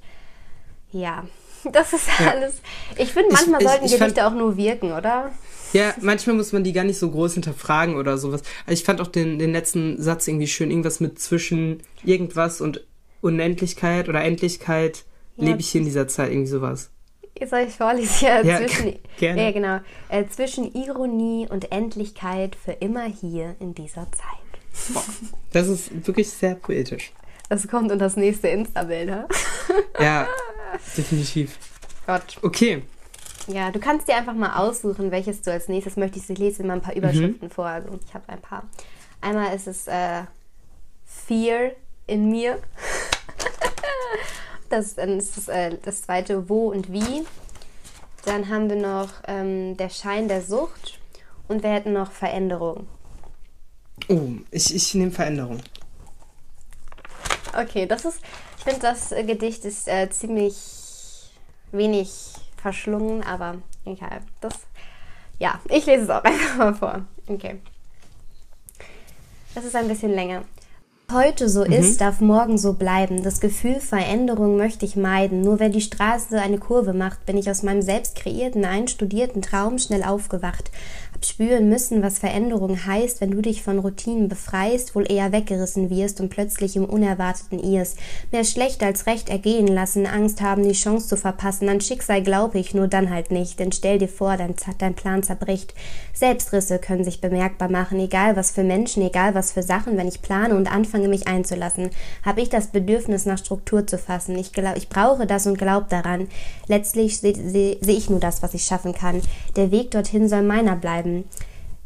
ja, 0.91 1.25
das 1.71 1.93
ist 1.93 2.07
Ja. 2.19 2.31
alles. 2.31 2.61
Ich 2.97 3.11
finde, 3.13 3.29
Ich- 3.29 3.35
manchmal 3.35 3.61
ich- 3.61 3.67
sollten 3.67 3.85
ich 3.85 3.91
fand- 3.91 4.01
Gedichte 4.15 4.27
auch 4.27 4.33
nur 4.33 4.55
wirken, 4.57 4.93
oder? 4.93 5.31
Ja, 5.73 5.93
manchmal 5.99 6.37
muss 6.37 6.53
man 6.53 6.63
die 6.63 6.71
gar 6.71 6.85
nicht 6.85 6.97
so 6.97 7.11
groß 7.11 7.33
hinterfragen 7.33 7.97
oder 7.97 8.17
sowas. 8.17 8.41
Also 8.65 8.79
ich 8.79 8.85
fand 8.85 9.01
auch 9.01 9.07
den, 9.07 9.37
den 9.37 9.51
letzten 9.51 10.01
Satz 10.01 10.25
irgendwie 10.27 10.47
schön, 10.47 10.71
irgendwas 10.71 11.01
mit 11.01 11.19
zwischen 11.19 11.83
irgendwas 12.05 12.61
und 12.61 12.85
Unendlichkeit 13.19 14.07
oder 14.07 14.23
Endlichkeit 14.23 15.03
Ja. 15.35 15.45
lebe 15.47 15.59
ich 15.59 15.69
hier 15.69 15.79
in 15.81 15.85
dieser 15.85 16.07
Zeit, 16.07 16.31
irgendwie 16.31 16.47
sowas. 16.47 16.89
Jetzt 17.39 17.49
soll 17.51 17.59
ich 17.59 17.73
vorlesen. 17.75 18.25
Ja, 18.25 18.41
Ja, 18.41 18.57
zwischen, 18.57 18.99
gerne. 19.17 19.43
ja 19.43 19.51
genau. 19.51 19.79
Äh, 20.09 20.25
zwischen 20.27 20.73
Ironie 20.73 21.47
und 21.49 21.71
Endlichkeit 21.71 22.55
für 22.55 22.71
immer 22.73 23.05
hier 23.05 23.55
in 23.59 23.73
dieser 23.75 24.07
Zeit. 24.11 24.93
Boah, 24.93 25.03
das 25.53 25.67
ist 25.67 26.05
wirklich 26.07 26.29
sehr 26.29 26.55
poetisch. 26.55 27.11
Das 27.49 27.67
kommt 27.67 27.91
und 27.91 27.99
das 27.99 28.15
nächste 28.15 28.47
Insta-Bild? 28.49 29.11
Ja, 29.99 30.27
definitiv. 30.95 31.57
Gott. 32.05 32.37
Okay, 32.41 32.83
Ja, 33.47 33.71
du 33.71 33.79
kannst 33.79 34.07
dir 34.07 34.15
einfach 34.15 34.33
mal 34.33 34.57
aussuchen, 34.57 35.11
welches 35.11 35.41
du 35.41 35.51
als 35.51 35.67
nächstes 35.67 35.97
möchtest. 35.97 36.29
Ich 36.29 36.37
lese 36.37 36.61
dir 36.61 36.67
mal 36.67 36.73
ein 36.75 36.81
paar 36.81 36.95
Überschriften 36.95 37.49
vor. 37.49 37.65
Also 37.65 37.89
ich 38.05 38.13
habe 38.13 38.27
ein 38.29 38.41
paar. 38.41 38.63
Einmal 39.21 39.55
ist 39.55 39.67
es 39.67 39.87
äh, 39.87 40.23
Fear 41.05 41.71
in 42.05 42.29
mir. 42.29 42.59
Das, 44.69 44.95
dann 44.95 45.17
ist 45.17 45.37
das, 45.37 45.47
äh, 45.47 45.77
das 45.83 46.03
zweite 46.03 46.49
Wo 46.49 46.69
und 46.69 46.91
Wie. 46.91 47.25
Dann 48.25 48.49
haben 48.49 48.69
wir 48.69 48.77
noch 48.77 49.09
ähm, 49.27 49.77
der 49.77 49.89
Schein 49.89 50.27
der 50.27 50.41
Sucht. 50.41 50.99
Und 51.47 51.63
wir 51.63 51.71
hätten 51.71 51.93
noch 51.93 52.11
Veränderung. 52.11 52.87
oh, 54.09 54.29
ich, 54.51 54.75
ich 54.75 54.93
nehme 54.95 55.11
Veränderung. 55.11 55.59
Okay, 57.57 57.85
das 57.85 58.05
ist, 58.05 58.19
ich 58.57 58.63
finde, 58.63 58.79
das 58.81 59.09
Gedicht 59.09 59.63
ist 59.65 59.87
äh, 59.87 60.09
ziemlich 60.09 61.31
wenig 61.71 62.11
verschlungen, 62.57 63.23
aber 63.23 63.55
egal. 63.85 64.21
Das, 64.41 64.53
ja, 65.39 65.59
ich 65.69 65.85
lese 65.85 66.03
es 66.03 66.09
auch 66.09 66.23
einfach 66.23 66.57
mal 66.57 66.73
vor. 66.73 67.05
Okay. 67.27 67.61
Das 69.55 69.65
ist 69.65 69.75
ein 69.75 69.87
bisschen 69.87 70.13
länger. 70.13 70.43
Heute 71.13 71.47
so 71.47 71.63
ist, 71.63 72.01
darf 72.01 72.19
morgen 72.19 72.57
so 72.57 72.73
bleiben. 72.73 73.23
Das 73.23 73.39
Gefühl 73.39 73.79
Veränderung 73.79 74.57
möchte 74.57 74.85
ich 74.85 74.97
meiden. 74.97 75.39
Nur 75.39 75.57
wenn 75.57 75.71
die 75.71 75.79
Straße 75.79 76.37
eine 76.37 76.57
Kurve 76.57 76.91
macht, 76.91 77.25
bin 77.25 77.37
ich 77.37 77.49
aus 77.49 77.63
meinem 77.63 77.81
selbst 77.81 78.17
kreierten, 78.17 78.65
einstudierten 78.65 79.41
Traum 79.41 79.79
schnell 79.79 80.03
aufgewacht. 80.03 80.69
Hab 81.13 81.23
spüren 81.23 81.69
müssen, 81.69 82.03
was 82.03 82.19
Veränderung 82.19 82.85
heißt, 82.85 83.21
wenn 83.21 83.31
du 83.31 83.41
dich 83.41 83.63
von 83.63 83.79
Routinen 83.79 84.27
befreist, 84.27 84.95
wohl 84.95 85.09
eher 85.09 85.31
weggerissen 85.31 85.89
wirst 85.89 86.19
und 86.19 86.27
plötzlich 86.27 86.75
im 86.75 86.83
Unerwarteten 86.83 87.57
irrst. 87.59 87.97
Mehr 88.33 88.43
schlecht 88.43 88.83
als 88.83 89.07
recht 89.07 89.29
ergehen 89.29 89.67
lassen, 89.67 90.05
Angst 90.05 90.41
haben, 90.41 90.67
die 90.67 90.73
Chance 90.73 91.07
zu 91.07 91.15
verpassen. 91.15 91.69
An 91.69 91.79
Schicksal 91.79 92.21
glaube 92.21 92.59
ich, 92.59 92.73
nur 92.73 92.89
dann 92.89 93.09
halt 93.09 93.31
nicht. 93.31 93.59
Denn 93.59 93.71
stell 93.71 93.97
dir 93.97 94.09
vor, 94.09 94.35
dein, 94.35 94.55
dein 94.77 94.93
Plan 94.93 95.23
zerbricht. 95.23 95.73
Selbstrisse 96.13 96.79
können 96.79 97.05
sich 97.05 97.21
bemerkbar 97.21 97.71
machen, 97.71 97.97
egal 97.97 98.35
was 98.35 98.51
für 98.51 98.63
Menschen, 98.63 99.01
egal 99.03 99.35
was 99.35 99.53
für 99.53 99.63
Sachen. 99.63 99.95
Wenn 99.95 100.09
ich 100.09 100.21
plane 100.21 100.53
und 100.53 100.69
anfange, 100.69 100.96
mich 101.07 101.27
einzulassen, 101.27 101.89
habe 102.23 102.41
ich 102.41 102.49
das 102.49 102.67
Bedürfnis, 102.67 103.25
nach 103.25 103.37
Struktur 103.37 103.85
zu 103.85 103.97
fassen. 103.97 104.37
Ich, 104.37 104.53
glaub, 104.53 104.75
ich 104.77 104.89
brauche 104.89 105.27
das 105.27 105.45
und 105.45 105.57
glaub 105.57 105.89
daran. 105.89 106.27
Letztlich 106.67 107.19
sehe 107.19 107.35
seh, 107.35 107.77
seh 107.81 107.91
ich 107.91 108.09
nur 108.09 108.19
das, 108.19 108.41
was 108.41 108.53
ich 108.53 108.63
schaffen 108.63 108.93
kann. 108.93 109.21
Der 109.55 109.71
Weg 109.71 109.91
dorthin 109.91 110.29
soll 110.29 110.43
meiner 110.43 110.75
bleiben. 110.75 111.25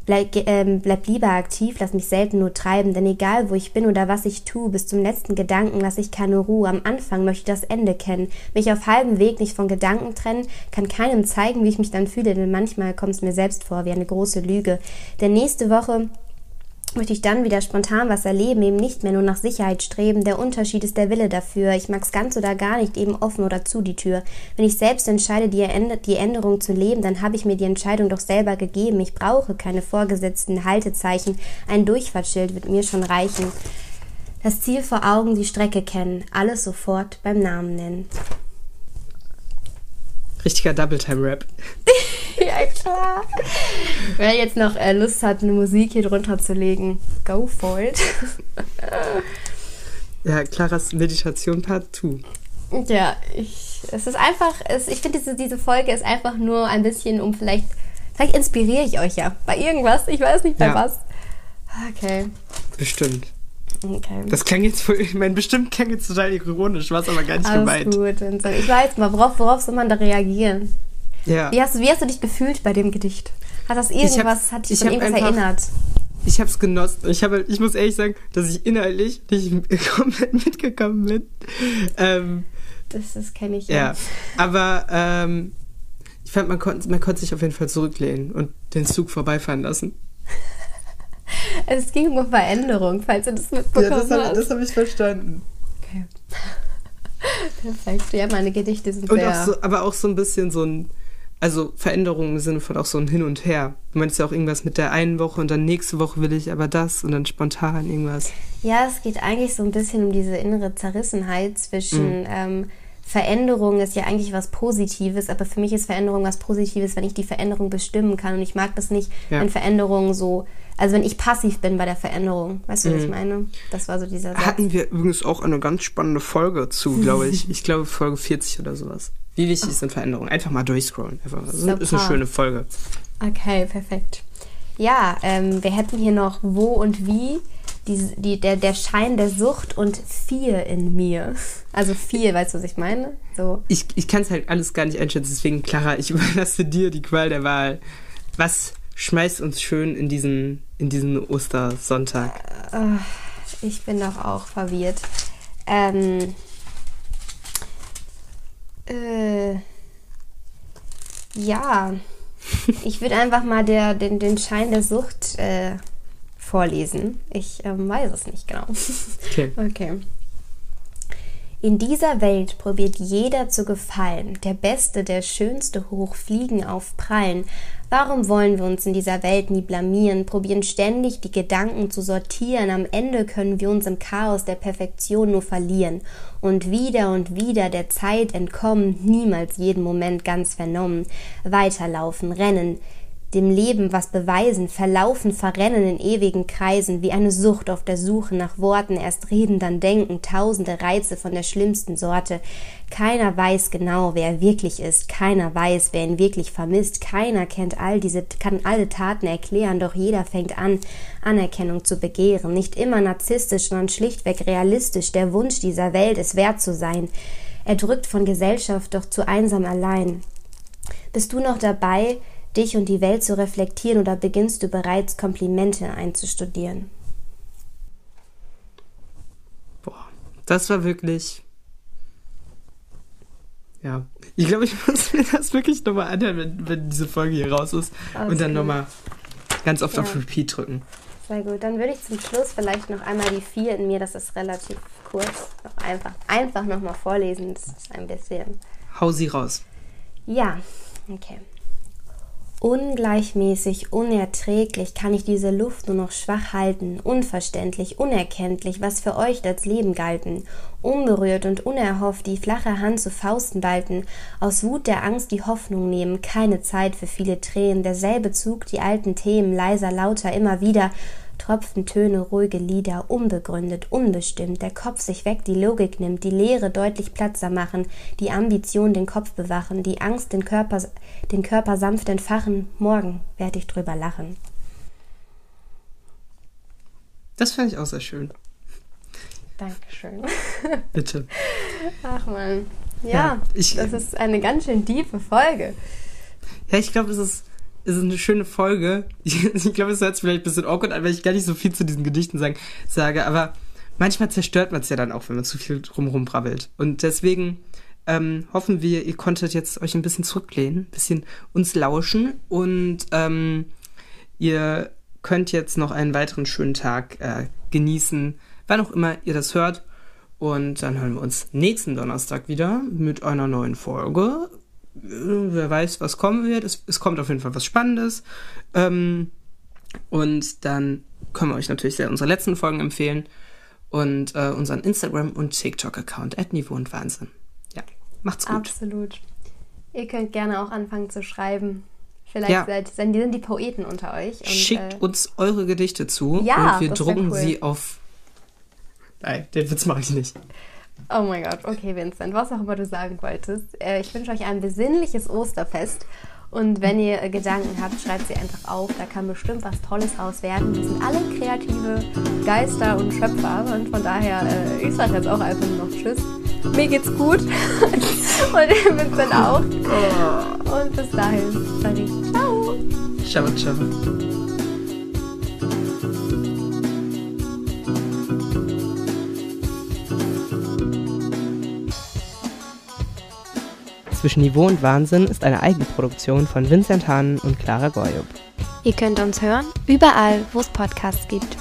Bleib, 0.04 0.34
ähm, 0.46 0.80
bleib 0.80 1.06
lieber 1.06 1.28
aktiv, 1.28 1.76
lass 1.78 1.92
mich 1.92 2.06
selten 2.06 2.40
nur 2.40 2.52
treiben, 2.52 2.92
denn 2.92 3.06
egal 3.06 3.50
wo 3.50 3.54
ich 3.54 3.72
bin 3.72 3.86
oder 3.86 4.08
was 4.08 4.24
ich 4.24 4.42
tue, 4.42 4.68
bis 4.68 4.88
zum 4.88 5.00
letzten 5.00 5.36
Gedanken 5.36 5.80
lass 5.80 5.96
ich 5.96 6.10
keine 6.10 6.38
Ruhe. 6.38 6.68
Am 6.68 6.80
Anfang 6.82 7.24
möchte 7.24 7.52
ich 7.52 7.60
das 7.60 7.68
Ende 7.68 7.94
kennen, 7.94 8.28
mich 8.52 8.72
auf 8.72 8.86
halbem 8.88 9.20
Weg 9.20 9.38
nicht 9.38 9.54
von 9.54 9.68
Gedanken 9.68 10.16
trennen, 10.16 10.48
kann 10.72 10.88
keinem 10.88 11.24
zeigen, 11.24 11.62
wie 11.62 11.68
ich 11.68 11.78
mich 11.78 11.92
dann 11.92 12.08
fühle, 12.08 12.34
denn 12.34 12.50
manchmal 12.50 12.94
kommt 12.94 13.14
es 13.14 13.22
mir 13.22 13.32
selbst 13.32 13.62
vor 13.62 13.84
wie 13.84 13.92
eine 13.92 14.04
große 14.04 14.40
Lüge. 14.40 14.80
Denn 15.20 15.34
nächste 15.34 15.70
Woche 15.70 16.08
möchte 16.96 17.12
ich 17.12 17.22
dann 17.22 17.44
wieder 17.44 17.60
spontan 17.60 18.08
was 18.08 18.24
erleben, 18.24 18.62
eben 18.62 18.76
nicht 18.76 19.02
mehr 19.02 19.12
nur 19.12 19.22
nach 19.22 19.36
Sicherheit 19.36 19.82
streben. 19.82 20.24
Der 20.24 20.38
Unterschied 20.38 20.84
ist 20.84 20.96
der 20.96 21.10
Wille 21.10 21.28
dafür. 21.28 21.72
Ich 21.72 21.88
mag's 21.88 22.12
ganz 22.12 22.36
oder 22.36 22.54
gar 22.54 22.78
nicht, 22.78 22.96
eben 22.96 23.16
offen 23.16 23.44
oder 23.44 23.64
zu 23.64 23.80
die 23.80 23.96
Tür. 23.96 24.22
Wenn 24.56 24.66
ich 24.66 24.78
selbst 24.78 25.08
entscheide, 25.08 25.48
die 25.48 26.14
Änderung 26.14 26.60
zu 26.60 26.72
leben, 26.72 27.02
dann 27.02 27.22
habe 27.22 27.36
ich 27.36 27.44
mir 27.44 27.56
die 27.56 27.64
Entscheidung 27.64 28.08
doch 28.08 28.20
selber 28.20 28.56
gegeben. 28.56 29.00
Ich 29.00 29.14
brauche 29.14 29.54
keine 29.54 29.82
vorgesetzten 29.82 30.64
Haltezeichen. 30.64 31.38
Ein 31.68 31.84
Durchfahrtsschild 31.84 32.54
wird 32.54 32.68
mir 32.68 32.82
schon 32.82 33.02
reichen. 33.02 33.52
Das 34.42 34.60
Ziel 34.60 34.82
vor 34.82 35.04
Augen, 35.04 35.34
die 35.34 35.44
Strecke 35.44 35.82
kennen, 35.82 36.24
alles 36.32 36.64
sofort 36.64 37.20
beim 37.22 37.38
Namen 37.40 37.76
nennen. 37.76 38.08
Richtiger 40.44 40.74
Double-Time-Rap. 40.74 41.44
Ja, 42.38 42.66
klar. 42.66 43.22
Wer 44.16 44.34
jetzt 44.34 44.56
noch 44.56 44.74
äh, 44.74 44.92
Lust 44.94 45.22
hat, 45.22 45.42
eine 45.42 45.52
Musik 45.52 45.92
hier 45.92 46.02
drunter 46.02 46.38
zu 46.38 46.54
legen, 46.54 46.98
go 47.24 47.46
for 47.46 47.78
it. 47.78 48.00
Ja, 50.24 50.44
Claras 50.44 50.92
Meditation 50.92 51.62
Part 51.62 51.94
2. 51.94 52.20
Ja, 52.86 53.16
ich, 53.36 53.80
es 53.90 54.06
ist 54.06 54.16
einfach, 54.16 54.54
es, 54.68 54.88
ich 54.88 55.00
finde, 55.00 55.18
diese, 55.18 55.34
diese 55.36 55.58
Folge 55.58 55.92
ist 55.92 56.04
einfach 56.04 56.36
nur 56.36 56.66
ein 56.66 56.82
bisschen, 56.82 57.20
um 57.20 57.34
vielleicht, 57.34 57.64
vielleicht 58.14 58.34
inspiriere 58.36 58.84
ich 58.84 58.98
euch 59.00 59.16
ja 59.16 59.34
bei 59.46 59.56
irgendwas. 59.58 60.06
Ich 60.08 60.20
weiß 60.20 60.44
nicht 60.44 60.58
bei 60.58 60.66
Ja. 60.66 60.74
was. 60.74 60.98
Okay. 61.90 62.26
Bestimmt. 62.78 63.26
Okay. 63.84 64.22
Das 64.28 64.44
klang 64.44 64.62
jetzt 64.62 64.88
wohl, 64.88 64.96
ich 65.00 65.14
meine, 65.14 65.34
bestimmt 65.34 65.70
klang 65.70 65.90
jetzt 65.90 66.06
total 66.08 66.32
ironisch, 66.32 66.90
war 66.90 67.00
es 67.02 67.08
aber 67.08 67.22
gar 67.22 67.38
nicht 67.38 67.48
Alles 67.48 67.60
gemeint. 67.60 67.94
gut, 67.94 68.20
Vincent. 68.20 68.56
Ich 68.58 68.68
weiß 68.68 68.96
mal, 68.96 69.12
worauf, 69.12 69.38
worauf 69.38 69.60
soll 69.60 69.74
man 69.74 69.88
da 69.88 69.96
reagieren? 69.96 70.72
Ja. 71.24 71.50
Wie 71.52 71.60
hast, 71.62 71.74
du, 71.74 71.80
wie 71.80 71.88
hast 71.88 72.02
du 72.02 72.06
dich 72.06 72.20
gefühlt 72.20 72.62
bei 72.62 72.72
dem 72.72 72.90
Gedicht? 72.90 73.32
Hat 73.68 73.76
das 73.76 73.90
irgendwas, 73.90 74.50
hat 74.52 74.68
dich 74.68 74.80
hab 74.80 74.88
irgendwas 74.90 75.12
einfach- 75.12 75.26
erinnert? 75.26 75.62
Ich 76.24 76.38
habe 76.38 76.48
es 76.48 76.58
genossen. 76.60 77.08
Ich, 77.08 77.24
habe, 77.24 77.44
ich 77.48 77.58
muss 77.58 77.74
ehrlich 77.74 77.96
sagen, 77.96 78.14
dass 78.32 78.48
ich 78.48 78.64
inhaltlich 78.64 79.22
nicht 79.30 79.88
komplett 79.96 80.32
mitgekommen 80.32 81.04
bin. 81.06 81.22
Ähm, 81.96 82.44
Das, 82.90 83.14
das 83.14 83.34
kenne 83.34 83.56
ich 83.56 83.66
ja. 83.66 83.94
Aber 84.36 84.86
ähm, 84.90 85.52
ich 86.24 86.30
fand, 86.30 86.48
man 86.48 86.60
konnte, 86.60 86.88
man 86.88 87.00
konnte 87.00 87.20
sich 87.22 87.34
auf 87.34 87.42
jeden 87.42 87.52
Fall 87.54 87.68
zurücklehnen 87.68 88.30
und 88.30 88.50
den 88.74 88.86
Zug 88.86 89.10
vorbeifahren 89.10 89.62
lassen. 89.62 89.94
Es 91.72 91.92
ging 91.92 92.16
um 92.16 92.28
Veränderung, 92.28 93.02
falls 93.02 93.24
du 93.26 93.32
das 93.34 93.50
mitbekommen 93.50 94.10
hast. 94.10 94.50
habe 94.50 94.62
ich 94.62 94.72
verstanden. 94.72 95.42
Okay. 95.82 96.04
Perfekt. 97.62 98.12
Ja, 98.12 98.26
meine 98.30 98.50
Gedichte 98.50 98.92
sind 98.92 99.10
Und 99.10 99.18
sehr... 99.20 99.30
auch 99.30 99.46
so, 99.46 99.54
aber 99.62 99.82
auch 99.82 99.92
so 99.92 100.08
ein 100.08 100.14
bisschen 100.16 100.50
so 100.50 100.64
ein, 100.64 100.90
also 101.40 101.72
Veränderung 101.76 102.30
im 102.30 102.38
Sinne 102.38 102.60
von 102.60 102.76
auch 102.76 102.84
so 102.86 102.98
ein 102.98 103.08
Hin 103.08 103.22
und 103.22 103.44
Her. 103.44 103.74
Du 103.92 103.98
meinst 104.00 104.18
ja 104.18 104.26
auch 104.26 104.32
irgendwas 104.32 104.64
mit 104.64 104.76
der 104.78 104.90
einen 104.92 105.18
Woche 105.18 105.40
und 105.40 105.50
dann 105.50 105.64
nächste 105.64 105.98
Woche 105.98 106.20
will 106.20 106.32
ich 106.32 106.50
aber 106.50 106.68
das 106.68 107.04
und 107.04 107.12
dann 107.12 107.24
spontan 107.26 107.88
irgendwas. 107.88 108.32
Ja, 108.62 108.86
es 108.88 109.02
geht 109.02 109.22
eigentlich 109.22 109.54
so 109.54 109.62
ein 109.62 109.70
bisschen 109.70 110.04
um 110.06 110.12
diese 110.12 110.36
innere 110.36 110.74
Zerrissenheit 110.74 111.52
Mhm. 111.52 111.56
zwischen 111.56 112.26
ähm, 112.28 112.70
Veränderung 113.04 113.80
ist 113.80 113.94
ja 113.96 114.04
eigentlich 114.04 114.32
was 114.32 114.48
Positives, 114.48 115.28
aber 115.28 115.44
für 115.44 115.60
mich 115.60 115.72
ist 115.72 115.86
Veränderung 115.86 116.22
was 116.24 116.38
Positives, 116.38 116.96
wenn 116.96 117.04
ich 117.04 117.14
die 117.14 117.24
Veränderung 117.24 117.68
bestimmen 117.68 118.16
kann. 118.16 118.34
Und 118.34 118.42
ich 118.42 118.54
mag 118.54 118.74
das 118.76 118.90
nicht, 118.90 119.10
Ja. 119.28 119.40
wenn 119.40 119.50
Veränderung 119.50 120.14
so, 120.14 120.46
also 120.76 120.94
wenn 120.94 121.02
ich 121.04 121.16
passiv 121.18 121.58
bin 121.58 121.76
bei 121.78 121.84
der 121.84 121.96
Veränderung. 121.96 122.62
Weißt 122.66 122.84
du, 122.84 122.88
Mhm. 122.90 122.94
was 122.94 123.02
ich 123.04 123.10
meine? 123.10 123.46
Das 123.70 123.88
war 123.88 123.98
so 124.00 124.06
dieser 124.06 124.32
Satz. 124.34 124.44
Hatten 124.46 124.72
wir 124.72 124.90
übrigens 124.90 125.24
auch 125.24 125.40
eine 125.42 125.58
ganz 125.60 125.82
spannende 125.84 126.20
Folge 126.20 126.68
zu, 126.68 126.98
glaube 127.00 127.28
ich. 127.28 127.48
Ich 127.50 127.62
glaube 127.64 127.84
Folge 127.86 128.16
40 128.16 128.60
oder 128.60 128.74
sowas. 128.76 129.12
Wie 129.34 129.48
wichtig 129.48 129.72
sind 129.74 129.92
Veränderungen? 129.92 130.28
Einfach 130.28 130.50
mal 130.50 130.62
durchscrollen. 130.62 131.20
Einfach. 131.24 131.44
Das 131.46 131.54
ist 131.54 131.68
eine 131.68 131.84
Super. 131.86 132.02
schöne 132.06 132.26
Folge. 132.26 132.66
Okay, 133.20 133.66
perfekt. 133.66 134.22
Ja, 134.78 135.16
ähm, 135.22 135.62
wir 135.62 135.70
hätten 135.74 135.98
hier 135.98 136.12
noch 136.12 136.40
wo 136.42 136.66
und 136.66 137.06
wie. 137.06 137.38
Die, 137.88 137.98
die, 138.16 138.38
der, 138.38 138.54
der 138.54 138.74
Schein 138.74 139.16
der 139.16 139.28
Sucht 139.28 139.76
und 139.76 139.96
vier 139.96 140.66
in 140.66 140.94
mir. 140.94 141.34
Also 141.72 141.94
vier, 141.94 142.32
weißt 142.32 142.54
du, 142.54 142.58
was 142.58 142.64
ich 142.64 142.76
meine? 142.76 143.16
So. 143.36 143.64
Ich, 143.66 143.86
ich 143.96 144.06
kann 144.06 144.22
es 144.22 144.30
halt 144.30 144.48
alles 144.48 144.72
gar 144.72 144.84
nicht 144.84 145.00
einschätzen, 145.00 145.30
deswegen, 145.32 145.62
Clara, 145.64 145.98
ich 145.98 146.10
überlasse 146.12 146.64
dir 146.64 146.90
die 146.92 147.02
Qual 147.02 147.28
der 147.28 147.42
Wahl. 147.42 147.80
Was 148.36 148.74
schmeißt 148.94 149.40
uns 149.40 149.60
schön 149.60 149.96
in 149.96 150.08
diesen, 150.08 150.62
in 150.78 150.88
diesen 150.88 151.18
Ostersonntag? 151.26 152.40
Ich 153.62 153.82
bin 153.82 154.00
doch 154.00 154.24
auch 154.24 154.46
verwirrt. 154.46 155.00
Ähm. 155.66 156.34
Äh. 158.86 159.54
Ja. 161.34 161.94
Ich 162.84 163.00
würde 163.00 163.16
einfach 163.16 163.44
mal 163.44 163.64
der, 163.64 163.94
den, 163.94 164.18
den 164.18 164.36
Schein 164.36 164.72
der 164.72 164.82
Sucht 164.82 165.38
äh, 165.38 165.76
vorlesen. 166.36 167.20
Ich 167.30 167.64
ähm, 167.64 167.88
weiß 167.88 168.12
es 168.12 168.26
nicht 168.26 168.48
genau. 168.48 168.66
Okay. 169.30 169.52
Okay. 169.56 170.00
In 171.64 171.78
dieser 171.78 172.20
Welt 172.20 172.58
probiert 172.58 172.96
jeder 172.96 173.48
zu 173.48 173.64
gefallen, 173.64 174.36
der 174.42 174.52
Beste, 174.52 175.04
der 175.04 175.22
Schönste 175.22 175.92
hoch 175.92 176.16
fliegen 176.16 176.64
auf 176.64 176.96
Prallen. 176.96 177.44
Warum 177.88 178.28
wollen 178.28 178.58
wir 178.58 178.64
uns 178.64 178.84
in 178.84 178.94
dieser 178.94 179.22
Welt 179.22 179.48
nie 179.48 179.60
blamieren, 179.60 180.26
probieren 180.26 180.64
ständig 180.64 181.20
die 181.20 181.30
Gedanken 181.30 181.92
zu 181.92 182.02
sortieren, 182.02 182.70
am 182.70 182.84
Ende 182.90 183.24
können 183.24 183.60
wir 183.60 183.70
uns 183.70 183.86
im 183.86 184.00
Chaos 184.00 184.44
der 184.44 184.56
Perfektion 184.56 185.30
nur 185.30 185.42
verlieren 185.42 186.00
und 186.40 186.68
wieder 186.72 187.12
und 187.12 187.36
wieder 187.36 187.70
der 187.70 187.88
Zeit 187.90 188.34
entkommen, 188.34 188.98
niemals 189.04 189.56
jeden 189.56 189.84
Moment 189.84 190.24
ganz 190.24 190.54
vernommen, 190.54 191.06
weiterlaufen, 191.44 192.32
rennen, 192.32 192.80
dem 193.34 193.50
Leben 193.50 193.92
was 193.92 194.08
beweisen, 194.08 194.68
verlaufen, 194.68 195.32
verrennen 195.32 195.88
in 195.88 195.98
ewigen 195.98 196.46
Kreisen, 196.46 197.00
wie 197.00 197.12
eine 197.12 197.32
Sucht 197.32 197.70
auf 197.70 197.82
der 197.82 197.96
Suche 197.96 198.34
nach 198.34 198.58
Worten, 198.58 198.96
erst 198.96 199.30
reden, 199.30 199.58
dann 199.58 199.80
denken, 199.80 200.20
tausende 200.20 200.80
Reize 200.80 201.16
von 201.16 201.32
der 201.32 201.42
schlimmsten 201.42 201.96
Sorte. 201.96 202.40
Keiner 202.90 203.34
weiß 203.34 203.70
genau, 203.70 204.14
wer 204.14 204.28
er 204.28 204.40
wirklich 204.42 204.80
ist, 204.80 205.08
keiner 205.08 205.54
weiß, 205.54 205.90
wer 205.92 206.04
ihn 206.04 206.18
wirklich 206.18 206.52
vermisst, 206.52 207.00
keiner 207.00 207.46
kennt 207.46 207.80
all 207.80 208.00
diese, 208.00 208.22
kann 208.38 208.60
alle 208.64 208.90
Taten 208.90 209.26
erklären, 209.26 209.80
doch 209.80 209.94
jeder 209.94 210.26
fängt 210.26 210.58
an, 210.58 210.78
Anerkennung 211.22 211.84
zu 211.84 211.96
begehren, 211.96 212.52
nicht 212.52 212.76
immer 212.76 213.00
narzisstisch, 213.00 213.70
sondern 213.70 213.88
schlichtweg 213.88 214.46
realistisch, 214.46 215.10
der 215.10 215.32
Wunsch 215.32 215.60
dieser 215.60 215.94
Welt, 215.94 216.18
es 216.18 216.36
wert 216.36 216.60
zu 216.60 216.74
sein, 216.74 217.08
erdrückt 217.64 218.06
von 218.06 218.26
Gesellschaft, 218.26 218.92
doch 218.92 219.06
zu 219.06 219.26
einsam 219.26 219.64
allein. 219.64 220.22
Bist 221.14 221.32
du 221.32 221.40
noch 221.40 221.58
dabei, 221.58 222.18
dich 222.56 222.76
und 222.76 222.86
die 222.86 223.00
Welt 223.00 223.22
zu 223.24 223.36
reflektieren 223.36 224.00
oder 224.00 224.16
beginnst 224.16 224.62
du 224.62 224.68
bereits 224.68 225.16
Komplimente 225.16 225.90
einzustudieren? 225.90 226.90
Boah, 229.82 230.06
das 230.46 230.68
war 230.70 230.84
wirklich. 230.84 231.42
Ja. 233.82 234.06
Ich 234.36 234.46
glaube, 234.46 234.64
ich 234.64 234.74
muss 234.86 235.12
mir 235.12 235.24
das 235.24 235.52
wirklich 235.52 235.84
nochmal 235.84 236.08
anhören, 236.08 236.36
wenn, 236.36 236.68
wenn 236.68 236.90
diese 236.90 237.08
Folge 237.08 237.34
hier 237.36 237.52
raus 237.52 237.72
ist. 237.72 237.92
Alles 238.14 238.32
und 238.32 238.40
dann 238.40 238.52
nochmal 238.52 238.86
ganz 239.64 239.82
oft 239.82 239.96
Ja. 239.96 240.02
auf 240.02 240.14
Repeat 240.14 240.56
drücken. 240.56 240.82
Sehr 241.28 241.42
gut. 241.42 241.62
Dann 241.62 241.78
würde 241.78 241.92
ich 241.92 242.02
zum 242.04 242.18
Schluss 242.20 242.52
vielleicht 242.52 242.90
noch 242.90 243.00
einmal 243.00 243.28
die 243.30 243.40
vier 243.40 243.76
in 243.76 243.86
mir, 243.86 243.98
das 243.98 244.14
ist 244.14 244.34
relativ 244.36 244.76
kurz, 245.10 245.48
noch 245.64 245.76
einfach, 245.84 246.12
einfach 246.26 246.64
nochmal 246.64 246.94
vorlesen. 246.94 247.54
Das 247.54 247.66
ist 247.68 247.92
ein 247.92 248.06
bisschen. 248.06 248.58
Hau 249.00 249.10
sie 249.10 249.28
raus. 249.28 249.62
Ja, 250.26 250.58
okay. 251.08 251.38
Ungleichmäßig, 252.62 253.92
unerträglich 253.92 254.94
kann 254.94 255.14
ich 255.14 255.24
diese 255.24 255.50
Luft 255.50 255.88
nur 255.88 255.96
noch 255.96 256.12
schwach 256.12 256.52
halten, 256.52 257.00
unverständlich, 257.02 257.98
unerkenntlich, 257.98 258.80
was 258.80 259.00
für 259.00 259.16
euch 259.16 259.42
das 259.42 259.66
Leben 259.66 259.94
galten, 259.94 260.44
unberührt 260.80 261.44
und 261.44 261.66
unerhofft 261.66 262.24
die 262.24 262.36
flache 262.36 262.78
Hand 262.78 263.00
zu 263.00 263.10
Fausten 263.10 263.60
balten, 263.60 264.04
aus 264.38 264.62
Wut 264.62 264.86
der 264.86 265.02
Angst 265.02 265.32
die 265.32 265.42
Hoffnung 265.42 265.90
nehmen, 265.90 266.22
keine 266.22 266.62
Zeit 266.62 266.94
für 266.94 267.08
viele 267.08 267.40
Tränen, 267.40 267.82
derselbe 267.82 268.30
Zug, 268.30 268.66
die 268.66 268.78
alten 268.78 269.16
Themen, 269.16 269.52
leiser, 269.52 269.90
lauter, 269.90 270.32
immer 270.32 270.60
wieder, 270.60 270.92
tropfen 271.38 271.86
Töne, 271.86 272.20
ruhige 272.20 272.58
Lieder, 272.58 273.06
unbegründet, 273.08 273.86
unbestimmt, 273.90 274.62
der 274.62 274.70
Kopf 274.70 275.00
sich 275.00 275.24
weg, 275.24 275.44
die 275.44 275.54
Logik 275.54 275.98
nimmt, 276.00 276.22
die 276.24 276.30
Leere 276.30 276.70
deutlich 276.70 277.14
Platzer 277.14 277.50
machen, 277.50 277.86
die 278.20 278.30
Ambition 278.30 278.94
den 278.94 279.06
Kopf 279.06 279.32
bewachen, 279.32 279.82
die 279.82 280.00
Angst 280.00 280.32
den 280.32 280.44
Körper, 280.44 280.78
den 281.32 281.42
Körper 281.42 281.76
sanft 281.76 282.08
entfachen, 282.08 282.68
morgen 282.78 283.20
werd 283.38 283.56
ich 283.56 283.66
drüber 283.66 283.96
lachen. 283.96 284.36
Das 287.36 287.52
fand 287.52 287.72
ich 287.72 287.78
auch 287.78 287.86
sehr 287.86 288.00
schön. 288.00 288.30
Dankeschön. 289.58 290.22
Bitte. 290.92 291.26
Ach 292.02 292.26
man. 292.26 292.66
Ja, 293.02 293.10
Ja, 293.10 293.42
ich- 293.54 293.74
das 293.76 293.92
ist 293.92 294.16
eine 294.16 294.40
ganz 294.40 294.64
schön 294.64 294.84
tiefe 294.84 295.18
Folge. 295.18 295.74
Ja, 296.70 296.78
ich 296.78 296.92
glaube, 296.92 297.10
es 297.10 297.18
ist, 297.18 297.44
es 297.84 297.96
ist 297.96 298.02
eine 298.02 298.18
schöne 298.18 298.44
Folge. 298.44 299.04
Ich, 299.24 299.44
ich 299.44 299.74
glaube, 299.74 299.92
es 299.92 300.00
hört 300.00 300.16
sich 300.16 300.22
vielleicht 300.22 300.40
ein 300.40 300.44
bisschen 300.44 300.64
awkward 300.64 300.92
an, 300.92 301.04
weil 301.04 301.12
ich 301.12 301.22
gar 301.22 301.32
nicht 301.32 301.44
so 301.44 301.54
viel 301.54 301.72
zu 301.72 301.84
diesen 301.84 302.04
Gedichten 302.04 302.38
sagen, 302.38 302.56
sage. 302.88 303.26
Aber 303.26 303.52
manchmal 303.98 304.30
zerstört 304.30 304.72
man 304.72 304.80
es 304.80 304.88
ja 304.88 304.96
dann 304.96 305.12
auch, 305.12 305.28
wenn 305.28 305.36
man 305.36 305.44
zu 305.44 305.58
viel 305.58 305.80
drumherum 305.80 306.24
brabbelt. 306.24 306.70
Und 306.76 307.02
deswegen 307.02 307.58
ähm, 308.06 308.46
hoffen 308.52 308.82
wir, 308.82 309.04
ihr 309.04 309.16
konntet 309.16 309.54
jetzt 309.54 309.80
euch 309.80 309.94
ein 309.94 310.02
bisschen 310.02 310.24
zurücklehnen, 310.24 310.80
ein 310.80 310.90
bisschen 310.90 311.24
uns 311.52 311.74
lauschen. 311.74 312.34
Und 312.48 313.06
ähm, 313.12 313.66
ihr 314.38 314.90
könnt 315.22 315.52
jetzt 315.52 315.78
noch 315.78 315.92
einen 315.92 316.14
weiteren 316.14 316.46
schönen 316.46 316.74
Tag 316.74 317.20
äh, 317.20 317.46
genießen, 317.70 318.38
wann 318.66 318.80
auch 318.80 318.90
immer 318.90 319.18
ihr 319.24 319.34
das 319.34 319.54
hört. 319.54 319.84
Und 320.38 320.82
dann 320.82 320.98
hören 320.98 321.14
wir 321.14 321.20
uns 321.20 321.48
nächsten 321.52 321.94
Donnerstag 321.94 322.48
wieder 322.48 322.82
mit 322.90 323.22
einer 323.22 323.46
neuen 323.46 323.76
Folge. 323.76 324.50
Wer 324.94 325.70
weiß, 325.70 326.00
was 326.00 326.16
kommen 326.18 326.44
wird. 326.46 326.64
Es, 326.64 326.84
es 326.86 327.00
kommt 327.00 327.18
auf 327.18 327.28
jeden 327.28 327.40
Fall 327.40 327.54
was 327.54 327.64
Spannendes. 327.64 328.22
Ähm, 328.74 329.30
und 330.10 330.64
dann 330.64 331.04
können 331.32 331.52
wir 331.52 331.56
euch 331.56 331.68
natürlich 331.68 331.96
sehr 331.96 332.10
unsere 332.10 332.28
letzten 332.28 332.56
Folgen 332.56 332.80
empfehlen. 332.80 333.26
Und 333.90 334.34
äh, 334.34 334.48
unseren 334.48 334.80
Instagram- 334.80 335.32
und 335.32 335.50
TikTok-Account 335.50 336.38
at 336.38 336.52
Niveau 336.54 336.74
und 336.74 336.92
Wahnsinn. 336.92 337.28
Ja, 337.74 337.82
macht's 338.22 338.46
gut. 338.46 338.56
Absolut. 338.56 339.20
Ihr 339.92 340.06
könnt 340.08 340.32
gerne 340.32 340.62
auch 340.62 340.70
anfangen 340.70 341.10
zu 341.10 341.22
schreiben. 341.22 341.84
Vielleicht 342.24 342.50
Ja. 342.50 342.64
seid, 342.64 342.88
sind, 342.88 343.12
sind 343.12 343.32
die 343.32 343.38
Poeten 343.38 343.84
unter 343.84 344.14
euch. 344.14 344.40
Und, 344.40 344.46
Schickt 344.48 344.94
äh, 344.94 344.96
uns 345.00 345.32
eure 345.36 345.66
Gedichte 345.66 346.06
zu 346.06 346.40
Ja, 346.42 346.74
und 346.76 346.80
wir 346.80 346.88
drucken 346.90 347.30
cool. 347.30 347.38
sie 347.38 347.60
auf 347.60 347.98
Nein, 349.20 349.46
den 349.54 349.70
Witz 349.70 349.86
mache 349.86 350.00
ich 350.00 350.10
nicht. 350.10 350.34
Oh 351.08 351.22
mein 351.22 351.42
Gott, 351.42 351.60
okay, 351.64 351.94
Vincent, 351.94 352.34
was 352.34 352.52
auch 352.52 352.60
immer 352.60 352.76
du 352.76 352.86
sagen 352.86 353.18
wolltest. 353.20 353.82
Äh, 353.82 354.00
ich 354.00 354.14
wünsche 354.14 354.30
euch 354.30 354.44
ein 354.44 354.60
besinnliches 354.60 355.28
Osterfest. 355.28 356.06
Und 356.50 356.82
wenn 356.82 357.00
ihr 357.00 357.22
äh, 357.22 357.30
Gedanken 357.30 357.76
habt, 357.80 357.98
schreibt 358.00 358.28
sie 358.28 358.34
einfach 358.34 358.70
auf. 358.70 358.90
Da 358.98 359.06
kann 359.06 359.26
bestimmt 359.26 359.64
was 359.64 359.80
Tolles 359.80 360.18
raus 360.18 360.42
werden. 360.42 360.74
Wir 360.74 360.84
sind 360.84 361.02
alle 361.02 361.18
kreative 361.38 362.04
Geister 362.44 362.98
und 362.98 363.12
Schöpfer. 363.12 363.64
Und 363.74 363.88
von 363.88 364.02
daher, 364.02 364.42
äh, 364.42 364.86
ich 364.86 364.94
sage 364.94 365.14
jetzt 365.14 365.28
auch 365.28 365.40
einfach 365.40 365.66
nur 365.66 365.86
noch 365.86 365.90
Tschüss. 365.90 366.18
Mir 366.76 366.88
geht's 366.88 367.10
gut. 367.16 367.40
und 367.82 368.98
Vincent 368.98 369.34
auch. 369.34 369.60
Und 369.60 370.96
bis 370.96 371.10
dahin 371.10 371.80
sage 371.80 372.02
ich 372.02 372.32
Ciao. 372.32 372.76
Ciao, 373.24 373.46
ciao. 373.54 374.41
Zwischen 384.22 384.42
Niveau 384.42 384.68
und 384.68 384.82
Wahnsinn 384.82 385.24
ist 385.24 385.42
eine 385.42 385.64
Eigenproduktion 385.64 386.46
von 386.46 386.70
Vincent 386.70 387.08
Hahn 387.08 387.40
und 387.40 387.58
Clara 387.58 387.88
Goyub. 387.88 388.24
Ihr 388.84 388.92
könnt 388.92 389.18
uns 389.18 389.42
hören, 389.42 389.66
überall, 389.88 390.44
wo 390.52 390.60
es 390.60 390.68
Podcasts 390.68 391.26
gibt. 391.26 391.56